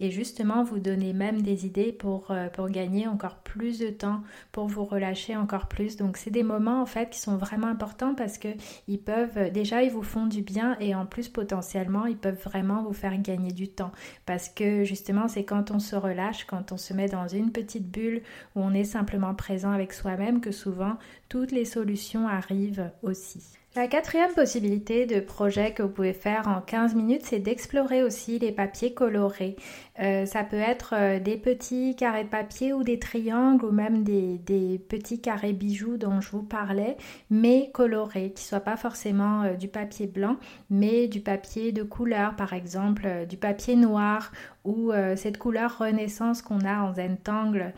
justement 0.00 0.62
vous 0.62 0.78
donner 0.78 1.12
même 1.12 1.42
des 1.42 1.57
idées 1.64 1.92
pour, 1.92 2.32
pour 2.52 2.68
gagner 2.68 3.06
encore 3.06 3.36
plus 3.36 3.78
de 3.78 3.90
temps, 3.90 4.22
pour 4.52 4.66
vous 4.66 4.84
relâcher 4.84 5.36
encore 5.36 5.68
plus. 5.68 5.96
Donc 5.96 6.16
c'est 6.16 6.30
des 6.30 6.42
moments 6.42 6.80
en 6.80 6.86
fait 6.86 7.10
qui 7.10 7.18
sont 7.18 7.36
vraiment 7.36 7.66
importants 7.66 8.14
parce 8.14 8.38
que 8.38 8.48
ils 8.86 9.00
peuvent 9.00 9.50
déjà 9.52 9.82
ils 9.82 9.90
vous 9.90 10.02
font 10.02 10.26
du 10.26 10.42
bien 10.42 10.76
et 10.80 10.94
en 10.94 11.06
plus 11.06 11.28
potentiellement 11.28 12.06
ils 12.06 12.16
peuvent 12.16 12.40
vraiment 12.42 12.82
vous 12.82 12.92
faire 12.92 13.16
gagner 13.20 13.52
du 13.52 13.68
temps 13.68 13.92
parce 14.26 14.48
que 14.48 14.84
justement 14.84 15.28
c'est 15.28 15.44
quand 15.44 15.70
on 15.70 15.78
se 15.78 15.96
relâche, 15.96 16.44
quand 16.44 16.72
on 16.72 16.76
se 16.76 16.92
met 16.94 17.08
dans 17.08 17.28
une 17.28 17.52
petite 17.52 17.90
bulle 17.90 18.22
où 18.54 18.60
on 18.60 18.72
est 18.72 18.84
simplement 18.84 19.34
présent 19.34 19.70
avec 19.70 19.92
soi-même 19.92 20.40
que 20.40 20.52
souvent 20.52 20.98
toutes 21.28 21.52
les 21.52 21.64
solutions 21.64 22.28
arrivent 22.28 22.90
aussi. 23.02 23.58
La 23.76 23.86
quatrième 23.86 24.32
possibilité 24.32 25.04
de 25.04 25.20
projet 25.20 25.72
que 25.72 25.82
vous 25.82 25.90
pouvez 25.90 26.14
faire 26.14 26.48
en 26.48 26.62
15 26.62 26.94
minutes, 26.94 27.24
c'est 27.24 27.38
d'explorer 27.38 28.02
aussi 28.02 28.38
les 28.38 28.50
papiers 28.50 28.94
colorés. 28.94 29.56
Euh, 30.00 30.26
ça 30.26 30.44
peut 30.44 30.56
être 30.56 30.94
euh, 30.96 31.18
des 31.18 31.36
petits 31.36 31.96
carrés 31.96 32.24
de 32.24 32.28
papier 32.28 32.72
ou 32.72 32.82
des 32.82 32.98
triangles 32.98 33.64
ou 33.64 33.72
même 33.72 34.04
des, 34.04 34.80
petits 34.88 35.20
carrés 35.20 35.52
bijoux 35.52 35.96
dont 35.96 36.20
je 36.20 36.30
vous 36.30 36.42
parlais, 36.42 36.96
mais 37.30 37.70
colorés, 37.74 38.32
qui 38.32 38.44
ne 38.44 38.48
soient 38.48 38.60
pas 38.60 38.76
forcément 38.76 39.42
euh, 39.42 39.54
du 39.54 39.68
papier 39.68 40.06
blanc, 40.06 40.36
mais 40.70 41.08
du 41.08 41.20
papier 41.20 41.72
de 41.72 41.82
couleur, 41.82 42.36
par 42.36 42.52
exemple 42.52 43.26
du 43.28 43.36
papier 43.36 43.76
noir 43.76 44.32
ou 44.64 44.92
cette 45.16 45.38
couleur 45.38 45.78
renaissance 45.78 46.42
qu'on 46.42 46.60
a 46.60 46.82
en 46.82 46.92
Zentangle, 46.92 47.72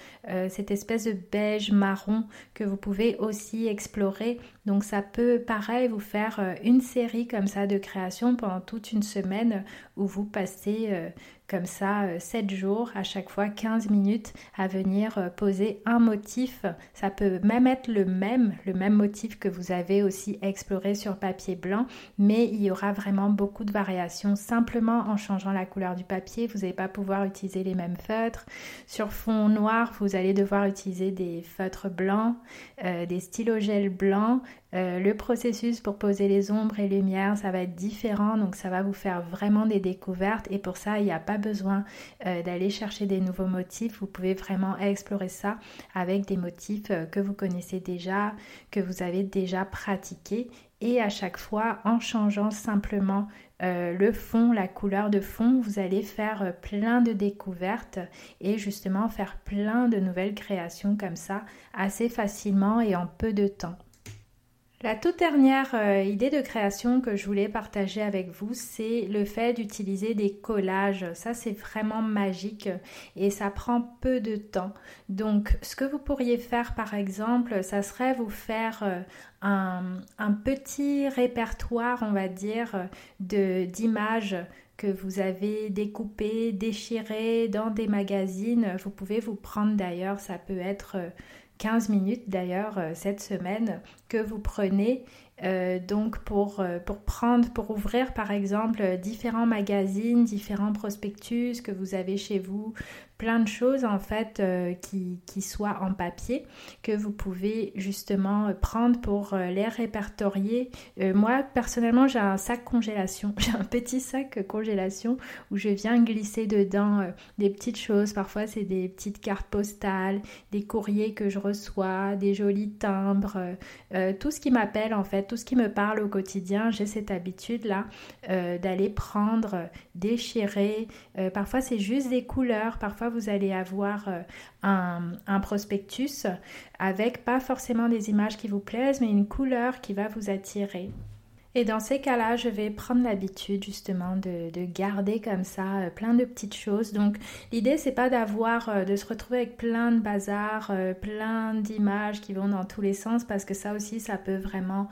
cette 0.48 0.72
espèce 0.72 1.04
de 1.04 1.12
beige 1.12 1.70
marron 1.70 2.24
que 2.52 2.64
vous 2.64 2.76
pouvez 2.76 3.16
aussi 3.18 3.68
explorer. 3.68 4.40
Donc 4.66 4.82
ça 4.82 5.00
peut 5.00 5.40
vous 5.88 6.00
faire 6.00 6.56
une 6.62 6.80
série 6.80 7.26
comme 7.26 7.46
ça 7.46 7.66
de 7.66 7.78
création 7.78 8.36
pendant 8.36 8.60
toute 8.60 8.92
une 8.92 9.02
semaine 9.02 9.64
où 9.96 10.06
vous 10.06 10.24
passez 10.24 11.12
comme 11.50 11.66
ça 11.66 12.18
7 12.20 12.44
euh, 12.44 12.54
jours, 12.54 12.90
à 12.94 13.02
chaque 13.02 13.28
fois 13.28 13.48
15 13.48 13.90
minutes 13.90 14.32
à 14.56 14.68
venir 14.68 15.18
euh, 15.18 15.28
poser 15.28 15.82
un 15.84 15.98
motif. 15.98 16.64
Ça 16.94 17.10
peut 17.10 17.40
même 17.42 17.66
être 17.66 17.88
le 17.88 18.04
même, 18.04 18.54
le 18.66 18.72
même 18.72 18.94
motif 18.94 19.38
que 19.38 19.48
vous 19.48 19.72
avez 19.72 20.04
aussi 20.04 20.38
exploré 20.42 20.94
sur 20.94 21.16
papier 21.16 21.56
blanc, 21.56 21.86
mais 22.18 22.46
il 22.46 22.62
y 22.62 22.70
aura 22.70 22.92
vraiment 22.92 23.30
beaucoup 23.30 23.64
de 23.64 23.72
variations 23.72 24.36
simplement 24.36 25.00
en 25.08 25.16
changeant 25.16 25.52
la 25.52 25.66
couleur 25.66 25.96
du 25.96 26.04
papier. 26.04 26.46
Vous 26.46 26.60
n'allez 26.60 26.72
pas 26.72 26.88
pouvoir 26.88 27.24
utiliser 27.24 27.64
les 27.64 27.74
mêmes 27.74 27.96
feutres. 27.96 28.46
Sur 28.86 29.12
fond 29.12 29.48
noir, 29.48 29.92
vous 29.98 30.14
allez 30.14 30.34
devoir 30.34 30.66
utiliser 30.66 31.10
des 31.10 31.42
feutres 31.42 31.90
blancs, 31.90 32.36
euh, 32.84 33.06
des 33.06 33.18
stylogels 33.18 33.88
blancs, 33.88 34.40
euh, 34.72 35.00
le 35.00 35.16
processus 35.16 35.80
pour 35.80 35.98
poser 35.98 36.28
les 36.28 36.52
ombres 36.52 36.78
et 36.78 36.88
lumières, 36.88 37.36
ça 37.36 37.50
va 37.50 37.62
être 37.62 37.74
différent, 37.74 38.36
donc 38.36 38.54
ça 38.54 38.70
va 38.70 38.82
vous 38.82 38.92
faire 38.92 39.20
vraiment 39.20 39.66
des 39.66 39.80
découvertes 39.80 40.46
et 40.50 40.58
pour 40.58 40.76
ça, 40.76 41.00
il 41.00 41.06
n'y 41.06 41.12
a 41.12 41.18
pas 41.18 41.38
besoin 41.40 41.84
euh, 42.26 42.42
d'aller 42.42 42.70
chercher 42.70 43.06
des 43.06 43.20
nouveaux 43.20 43.46
motifs. 43.48 43.98
Vous 43.98 44.06
pouvez 44.06 44.34
vraiment 44.34 44.78
explorer 44.78 45.28
ça 45.28 45.58
avec 45.94 46.26
des 46.26 46.36
motifs 46.36 46.90
euh, 46.90 47.06
que 47.06 47.18
vous 47.18 47.32
connaissez 47.32 47.80
déjà, 47.80 48.34
que 48.70 48.78
vous 48.78 49.02
avez 49.02 49.24
déjà 49.24 49.64
pratiqué 49.64 50.48
et 50.80 51.02
à 51.02 51.08
chaque 51.10 51.36
fois, 51.36 51.80
en 51.84 52.00
changeant 52.00 52.50
simplement 52.50 53.28
le 53.62 54.12
fond, 54.12 54.50
la 54.52 54.66
couleur 54.66 55.10
de 55.10 55.20
fond, 55.20 55.60
vous 55.60 55.78
allez 55.78 56.00
faire 56.00 56.54
plein 56.62 57.02
de 57.02 57.12
découvertes 57.12 57.98
et 58.40 58.56
justement 58.56 59.10
faire 59.10 59.36
plein 59.44 59.88
de 59.88 59.98
nouvelles 59.98 60.34
créations 60.34 60.96
comme 60.96 61.16
ça 61.16 61.42
assez 61.74 62.08
facilement 62.08 62.80
et 62.80 62.96
en 62.96 63.06
peu 63.06 63.34
de 63.34 63.46
temps. 63.46 63.76
La 64.82 64.94
toute 64.94 65.18
dernière 65.18 65.74
euh, 65.74 66.02
idée 66.02 66.30
de 66.30 66.40
création 66.40 67.02
que 67.02 67.14
je 67.14 67.26
voulais 67.26 67.50
partager 67.50 68.00
avec 68.00 68.30
vous, 68.30 68.54
c'est 68.54 69.02
le 69.02 69.26
fait 69.26 69.52
d'utiliser 69.52 70.14
des 70.14 70.32
collages. 70.32 71.04
Ça, 71.12 71.34
c'est 71.34 71.52
vraiment 71.52 72.00
magique 72.00 72.70
et 73.14 73.28
ça 73.28 73.50
prend 73.50 73.82
peu 74.00 74.20
de 74.20 74.36
temps. 74.36 74.72
Donc, 75.10 75.58
ce 75.60 75.76
que 75.76 75.84
vous 75.84 75.98
pourriez 75.98 76.38
faire, 76.38 76.74
par 76.74 76.94
exemple, 76.94 77.62
ça 77.62 77.82
serait 77.82 78.14
vous 78.14 78.30
faire 78.30 78.82
euh, 78.82 79.02
un, 79.42 80.32
petit 80.32 81.10
répertoire, 81.10 81.98
on 82.00 82.12
va 82.12 82.28
dire, 82.28 82.88
d'images 83.20 84.36
que 84.78 84.86
vous 84.86 85.20
avez 85.20 85.68
découpées, 85.68 86.52
déchirées 86.52 87.48
dans 87.48 87.68
des 87.68 87.86
magazines. 87.86 88.76
Vous 88.82 88.88
pouvez 88.88 89.20
vous 89.20 89.34
prendre 89.34 89.76
d'ailleurs, 89.76 90.20
ça 90.20 90.38
peut 90.38 90.58
être 90.58 90.96
15 91.60 91.90
minutes 91.90 92.28
d'ailleurs 92.28 92.78
euh, 92.78 92.92
cette 92.94 93.20
semaine 93.20 93.82
que 94.08 94.16
vous 94.16 94.38
prenez 94.38 95.04
euh, 95.42 95.78
donc 95.78 96.16
euh, 96.16 96.78
pour 96.80 97.00
prendre, 97.02 97.50
pour 97.52 97.70
ouvrir 97.70 98.14
par 98.14 98.30
exemple 98.30 98.96
différents 98.96 99.46
magazines, 99.46 100.24
différents 100.24 100.72
prospectus 100.72 101.60
que 101.60 101.70
vous 101.70 101.94
avez 101.94 102.16
chez 102.16 102.38
vous, 102.38 102.72
plein 103.20 103.38
de 103.38 103.48
choses 103.48 103.84
en 103.84 103.98
fait 103.98 104.40
euh, 104.40 104.72
qui, 104.72 105.20
qui, 105.26 105.42
soient 105.42 105.80
en 105.82 105.92
papier 105.92 106.46
que 106.82 106.92
vous 106.92 107.10
pouvez 107.10 107.70
justement 107.74 108.46
euh, 108.46 108.54
prendre 108.54 108.98
pour 108.98 109.34
euh, 109.34 109.50
les 109.50 109.68
répertorier. 109.68 110.70
moi 111.14 111.42
personnellement 111.42 112.08
j'ai 112.08 112.18
un 112.18 112.38
sac 112.38 112.64
congélation, 112.64 113.34
j'ai 113.38 113.50
un 113.50 113.64
petit 113.64 114.00
sac 114.00 114.46
congélation 114.46 115.18
où 115.50 115.58
je 115.58 115.68
viens 115.68 116.02
glisser 116.02 116.46
dedans 116.46 117.12
des 117.36 117.50
petites 117.50 117.76
choses. 117.76 118.14
Parfois 118.14 118.46
c'est 118.46 118.64
des 118.64 118.88
petites 118.88 119.20
cartes 119.20 119.48
postales, 119.48 120.22
des 120.50 120.62
courriers 120.62 121.12
que 121.12 121.28
je 121.28 121.38
reçois, 121.38 122.16
des 122.16 122.32
jolis 122.32 122.70
timbres, 122.70 123.36
tout 124.18 124.30
ce 124.30 124.40
qui 124.40 124.50
m'appelle 124.50 124.94
en 124.94 125.04
fait, 125.04 125.24
tout 125.24 125.36
ce 125.36 125.44
qui 125.44 125.56
me 125.56 125.70
parle 125.70 126.00
au 126.00 126.08
quotidien. 126.08 126.70
J'ai 126.70 126.86
cette 126.86 127.10
habitude 127.10 127.66
là 127.66 127.84
d'aller 128.58 128.88
prendre, 128.88 129.68
déchirer. 129.94 130.88
parfois 131.34 131.60
c'est 131.60 131.78
juste 131.78 132.08
des 132.08 132.24
couleurs, 132.24 132.78
parfois 132.78 133.09
vous 133.10 133.28
allez 133.28 133.52
avoir 133.52 134.08
euh, 134.08 134.22
un, 134.62 135.40
prospectus 135.40 136.26
avec 136.78 137.24
pas 137.24 137.40
forcément 137.40 137.88
des 137.88 138.10
images 138.10 138.36
qui 138.36 138.48
vous 138.48 138.60
plaisent, 138.60 139.00
mais 139.00 139.10
une 139.10 139.26
couleur 139.26 139.80
qui 139.80 139.92
va 139.92 140.08
vous 140.08 140.30
attirer. 140.30 140.90
Et 141.54 141.64
dans 141.64 141.80
ces 141.80 142.00
cas-là, 142.00 142.36
je 142.36 142.48
vais 142.48 142.70
prendre 142.70 143.02
l'habitude 143.02 143.64
justement 143.64 144.16
de, 144.16 144.50
garder 144.66 145.20
comme 145.20 145.44
ça 145.44 145.78
euh, 145.78 145.90
plein 145.90 146.14
de 146.14 146.24
petites 146.24 146.54
choses. 146.54 146.92
Donc 146.92 147.16
l'idée 147.52 147.76
c'est 147.76 147.92
pas 147.92 148.08
d'avoir, 148.08 148.68
euh, 148.68 148.84
de 148.84 148.94
se 148.96 149.06
retrouver 149.06 149.38
avec 149.38 149.56
plein 149.56 149.90
de 149.90 150.00
bazar, 150.00 150.72
plein 151.00 151.54
d'images 151.54 152.20
qui 152.20 152.32
vont 152.32 152.48
dans 152.48 152.64
tous 152.64 152.80
les 152.80 152.94
sens 152.94 153.24
parce 153.24 153.44
que 153.44 153.54
ça 153.54 153.72
aussi 153.72 154.00
ça 154.00 154.16
peut 154.16 154.36
vraiment 154.36 154.88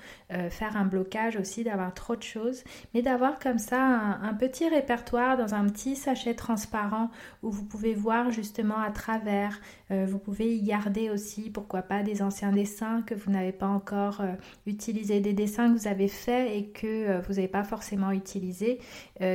faire 0.50 0.76
un 0.76 0.84
blocage 0.84 1.36
aussi 1.36 1.64
d'avoir 1.64 1.94
trop 1.94 2.16
de 2.16 2.22
choses. 2.22 2.62
Mais 2.94 3.02
d'avoir 3.02 3.38
comme 3.38 3.58
ça 3.58 3.80
un, 3.80 4.34
petit 4.34 4.68
répertoire 4.68 5.36
dans 5.36 5.54
un 5.54 5.66
petit 5.68 5.96
sachet 5.96 6.34
transparent 6.34 7.10
où 7.42 7.50
vous 7.50 7.64
pouvez 7.64 7.94
voir 7.94 8.30
justement 8.30 8.78
à 8.78 8.90
travers. 8.90 9.60
Euh, 9.90 10.06
vous 10.08 10.18
pouvez 10.18 10.54
y 10.54 10.62
garder 10.62 11.10
aussi, 11.10 11.50
pourquoi 11.50 11.82
pas, 11.82 12.02
des 12.02 12.22
anciens 12.22 12.52
dessins 12.52 13.02
que 13.02 13.14
vous 13.14 13.30
n'avez 13.30 13.52
pas 13.52 13.66
encore 13.66 14.20
euh, 14.20 14.32
utilisés, 14.66 15.20
des 15.20 15.32
dessins 15.32 15.72
que 15.72 15.78
vous 15.78 15.88
avez 15.88 16.08
faits 16.08 16.47
et 16.48 16.66
que 16.66 16.86
euh, 16.86 17.20
vous 17.20 17.34
n'avez 17.34 17.48
pas 17.48 17.64
forcément 17.64 18.10
utilisés. 18.10 18.80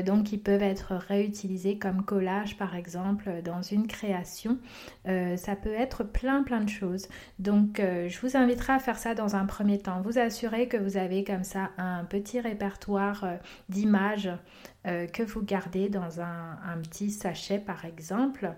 donc, 0.06 0.32
ils 0.32 0.40
peuvent 0.40 0.64
être 0.64 0.94
réutilisés 0.94 1.78
comme 1.78 2.04
collage, 2.04 2.58
par 2.58 2.76
exemple, 2.76 3.42
dans 3.44 3.62
une 3.62 3.88
création. 3.88 4.58
ça 5.06 5.56
peut 5.56 5.74
être 5.74 6.04
plein, 6.04 6.44
plein 6.44 6.62
de 6.62 6.70
choses. 6.70 7.08
Donc, 7.40 7.80
je 7.80 8.20
vous 8.22 8.38
inviterai 8.38 8.74
à 8.74 8.80
faire 8.80 8.98
ça 8.98 9.14
dans 9.14 9.36
un 9.36 9.46
premier 9.46 9.80
temps. 9.80 10.02
Vous 10.02 10.18
assurez 10.18 10.68
que 10.68 10.78
vous 10.78 10.98
avez 10.98 11.24
comme 11.24 11.44
ça 11.44 11.72
un 11.78 12.06
petit 12.06 12.40
répertoire 12.40 13.26
d'images 13.70 14.30
euh, 14.86 15.08
que 15.08 15.24
vous 15.24 15.42
gardez 15.42 15.88
dans 15.88 16.20
un, 16.20 16.58
petit 16.84 17.12
sachet 17.12 17.60
par 17.60 17.86
exemple. 17.86 18.52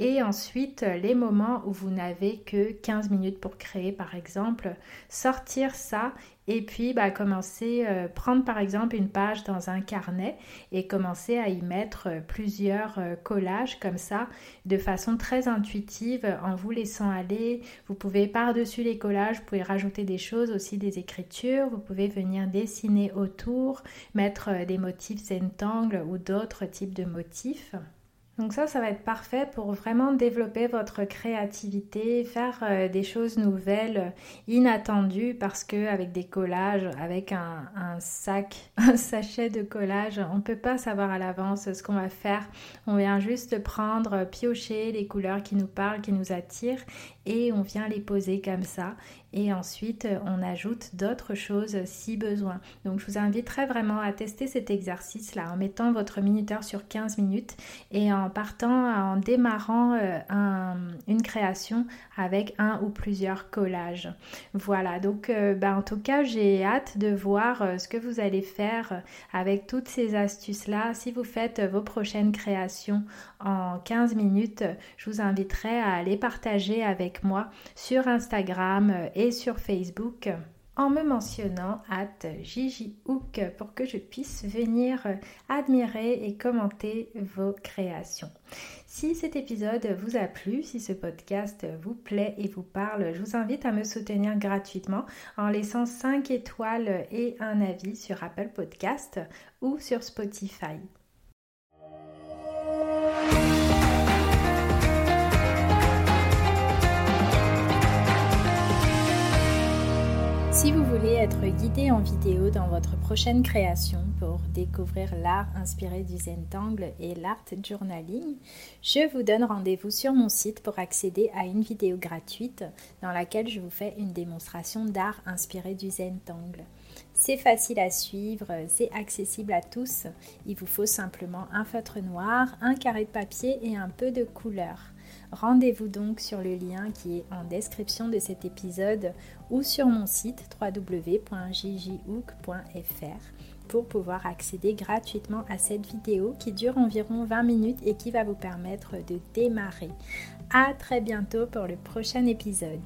Et 0.00 0.22
ensuite, 0.22 0.84
les 1.02 1.14
moments 1.14 1.62
où 1.66 1.72
vous 1.72 1.90
n'avez 1.90 2.38
que 2.38 2.72
15 2.72 3.10
minutes 3.10 3.40
pour 3.40 3.58
créer 3.58 3.92
par 3.92 4.14
exemple, 4.14 4.74
sortir 5.08 5.74
ça 5.74 6.12
et 6.46 6.62
puis 6.62 6.94
bah, 6.94 7.10
commencer, 7.10 7.84
euh, 7.86 8.08
prendre 8.08 8.44
par 8.44 8.58
exemple 8.58 8.96
une 8.96 9.08
page 9.08 9.44
dans 9.44 9.70
un 9.70 9.80
carnet 9.80 10.36
et 10.72 10.86
commencer 10.86 11.36
à 11.36 11.48
y 11.48 11.60
mettre 11.62 12.08
euh, 12.08 12.20
plusieurs 12.26 12.98
collages 13.22 13.78
comme 13.80 13.98
ça 13.98 14.28
de 14.64 14.78
façon 14.78 15.16
très 15.16 15.46
intuitive 15.46 16.38
en 16.42 16.54
vous 16.54 16.70
laissant 16.70 17.10
aller. 17.10 17.62
Vous 17.86 17.94
pouvez 17.94 18.26
par-dessus 18.26 18.82
les 18.82 18.98
collages, 18.98 19.38
vous 19.38 19.44
pouvez 19.44 19.62
rajouter 19.62 20.04
des 20.04 20.18
choses 20.18 20.50
aussi, 20.50 20.78
des 20.78 20.98
écritures, 20.98 21.68
vous 21.68 21.78
pouvez 21.78 22.08
venir 22.08 22.48
dessiner 22.48 23.12
autour, 23.12 23.82
mettre 24.14 24.64
des 24.64 24.78
motifs 24.78 25.22
ou 26.06 26.18
d'autres 26.18 26.66
types 26.66 26.94
de 26.94 27.04
motifs. 27.04 27.74
Donc 28.38 28.52
ça, 28.52 28.68
ça 28.68 28.78
va 28.78 28.90
être 28.90 29.02
parfait 29.02 29.48
pour 29.52 29.72
vraiment 29.72 30.12
développer 30.12 30.68
votre 30.68 31.02
créativité, 31.02 32.22
faire 32.22 32.60
euh, 32.62 32.88
des 32.88 33.02
choses 33.02 33.36
nouvelles, 33.36 34.12
inattendues, 34.46 35.34
parce 35.34 35.64
que 35.64 35.88
avec 35.88 36.12
des 36.12 36.22
collages, 36.22 36.88
avec 37.00 37.32
un, 37.32 37.68
sac, 37.98 38.70
un 38.76 38.96
sachet 38.96 39.50
de 39.50 39.62
collage, 39.62 40.20
on 40.32 40.36
ne 40.36 40.40
peut 40.40 40.56
pas 40.56 40.78
savoir 40.78 41.10
à 41.10 41.18
l'avance 41.18 41.72
ce 41.72 41.82
qu'on 41.82 41.94
va 41.94 42.08
faire. 42.08 42.48
On 42.86 42.96
vient 42.96 43.18
juste 43.18 43.60
prendre, 43.60 44.24
piocher 44.24 44.92
les 44.92 45.08
couleurs 45.08 45.42
qui 45.42 45.56
nous 45.56 45.66
parlent, 45.66 46.00
qui 46.00 46.12
nous 46.12 46.30
attirent, 46.30 46.84
et 47.26 47.52
on 47.52 47.62
vient 47.62 47.88
les 47.88 48.00
poser 48.00 48.40
comme 48.40 48.62
ça. 48.62 48.94
Et 49.32 49.52
ensuite 49.52 50.08
on 50.24 50.42
ajoute 50.42 50.94
d'autres 50.94 51.34
choses 51.34 51.76
si 51.84 52.16
besoin. 52.16 52.60
Donc 52.84 53.00
je 53.00 53.06
vous 53.06 53.18
inviterai 53.18 53.66
vraiment 53.66 54.00
à 54.00 54.12
tester 54.12 54.46
cet 54.46 54.70
exercice-là 54.70 55.52
en 55.52 55.56
mettant 55.56 55.92
votre 55.92 56.20
minuteur 56.20 56.64
sur 56.64 56.88
15 56.88 57.18
minutes 57.18 57.56
et 57.90 58.12
en 58.12 58.30
partant, 58.30 58.70
en 58.70 59.16
démarrant 59.16 59.98
euh, 60.00 60.74
une 61.06 61.22
création 61.22 61.86
avec 62.16 62.54
un 62.58 62.80
ou 62.82 62.88
plusieurs 62.88 63.50
collages. 63.50 64.12
Voilà, 64.54 64.98
donc 64.98 65.30
euh, 65.30 65.54
bah, 65.54 65.76
en 65.76 65.82
tout 65.82 65.98
cas 66.00 66.22
j'ai 66.22 66.64
hâte 66.64 66.98
de 66.98 67.14
voir 67.14 67.62
euh, 67.62 67.78
ce 67.78 67.88
que 67.88 67.96
vous 67.96 68.20
allez 68.20 68.42
faire 68.42 69.02
avec 69.32 69.66
toutes 69.66 69.88
ces 69.88 70.14
astuces-là. 70.14 70.94
Si 70.94 71.12
vous 71.12 71.24
faites 71.24 71.60
vos 71.60 71.82
prochaines 71.82 72.32
créations 72.32 73.02
en 73.40 73.78
15 73.84 74.14
minutes, 74.14 74.64
je 74.96 75.10
vous 75.10 75.20
inviterai 75.20 75.78
à 75.80 76.02
les 76.02 76.16
partager 76.16 76.82
avec 76.82 77.22
moi 77.22 77.48
sur 77.74 78.08
Instagram 78.08 78.92
et 79.18 79.32
sur 79.32 79.58
Facebook 79.58 80.30
en 80.76 80.90
me 80.90 81.02
mentionnant 81.02 81.82
at 81.90 82.28
Hook 83.04 83.40
pour 83.58 83.74
que 83.74 83.84
je 83.84 83.98
puisse 83.98 84.44
venir 84.44 85.04
admirer 85.48 86.24
et 86.24 86.36
commenter 86.36 87.10
vos 87.16 87.52
créations. 87.52 88.30
Si 88.86 89.16
cet 89.16 89.34
épisode 89.34 89.86
vous 89.98 90.16
a 90.16 90.28
plu, 90.28 90.62
si 90.62 90.78
ce 90.78 90.92
podcast 90.92 91.66
vous 91.82 91.94
plaît 91.94 92.36
et 92.38 92.46
vous 92.46 92.62
parle, 92.62 93.12
je 93.12 93.20
vous 93.20 93.36
invite 93.36 93.66
à 93.66 93.72
me 93.72 93.82
soutenir 93.82 94.38
gratuitement 94.38 95.04
en 95.36 95.48
laissant 95.48 95.84
5 95.84 96.30
étoiles 96.30 97.06
et 97.10 97.34
un 97.40 97.60
avis 97.60 97.96
sur 97.96 98.22
Apple 98.22 98.50
Podcast 98.54 99.18
ou 99.60 99.80
sur 99.80 100.04
Spotify. 100.04 100.78
Être 111.16 111.40
guidé 111.40 111.90
en 111.90 112.00
vidéo 112.00 112.50
dans 112.50 112.68
votre 112.68 112.96
prochaine 112.98 113.42
création 113.42 113.98
pour 114.20 114.38
découvrir 114.54 115.14
l'art 115.16 115.48
inspiré 115.56 116.02
du 116.02 116.16
Zentangle 116.16 116.92
et 117.00 117.14
l'art 117.14 117.42
journaling, 117.64 118.36
je 118.82 119.10
vous 119.12 119.22
donne 119.22 119.42
rendez-vous 119.42 119.90
sur 119.90 120.12
mon 120.12 120.28
site 120.28 120.62
pour 120.62 120.78
accéder 120.78 121.30
à 121.34 121.46
une 121.46 121.62
vidéo 121.62 121.96
gratuite 121.96 122.62
dans 123.02 123.10
laquelle 123.10 123.48
je 123.48 123.58
vous 123.58 123.70
fais 123.70 123.94
une 123.98 124.12
démonstration 124.12 124.84
d'art 124.84 125.20
inspiré 125.26 125.74
du 125.74 125.90
Zentangle. 125.90 126.64
C'est 127.20 127.36
facile 127.36 127.80
à 127.80 127.90
suivre, 127.90 128.46
c'est 128.68 128.92
accessible 128.92 129.52
à 129.52 129.60
tous. 129.60 130.06
Il 130.46 130.54
vous 130.54 130.66
faut 130.66 130.86
simplement 130.86 131.48
un 131.52 131.64
feutre 131.64 131.98
noir, 131.98 132.56
un 132.60 132.76
carré 132.76 133.06
de 133.06 133.10
papier 133.10 133.58
et 133.60 133.76
un 133.76 133.88
peu 133.88 134.12
de 134.12 134.22
couleur. 134.22 134.78
Rendez-vous 135.32 135.88
donc 135.88 136.20
sur 136.20 136.38
le 136.38 136.54
lien 136.54 136.92
qui 136.92 137.18
est 137.18 137.24
en 137.32 137.42
description 137.42 138.08
de 138.08 138.20
cet 138.20 138.44
épisode 138.44 139.12
ou 139.50 139.64
sur 139.64 139.86
mon 139.86 140.06
site 140.06 140.44
www.jjhook.fr 140.60 141.18
pour 143.66 143.86
pouvoir 143.86 144.24
accéder 144.24 144.74
gratuitement 144.74 145.44
à 145.50 145.58
cette 145.58 145.86
vidéo 145.86 146.36
qui 146.38 146.52
dure 146.52 146.78
environ 146.78 147.24
20 147.24 147.42
minutes 147.42 147.80
et 147.84 147.94
qui 147.94 148.12
va 148.12 148.22
vous 148.22 148.36
permettre 148.36 148.92
de 148.92 149.18
démarrer. 149.34 149.90
À 150.50 150.72
très 150.72 151.00
bientôt 151.00 151.46
pour 151.46 151.66
le 151.66 151.76
prochain 151.76 152.24
épisode. 152.26 152.80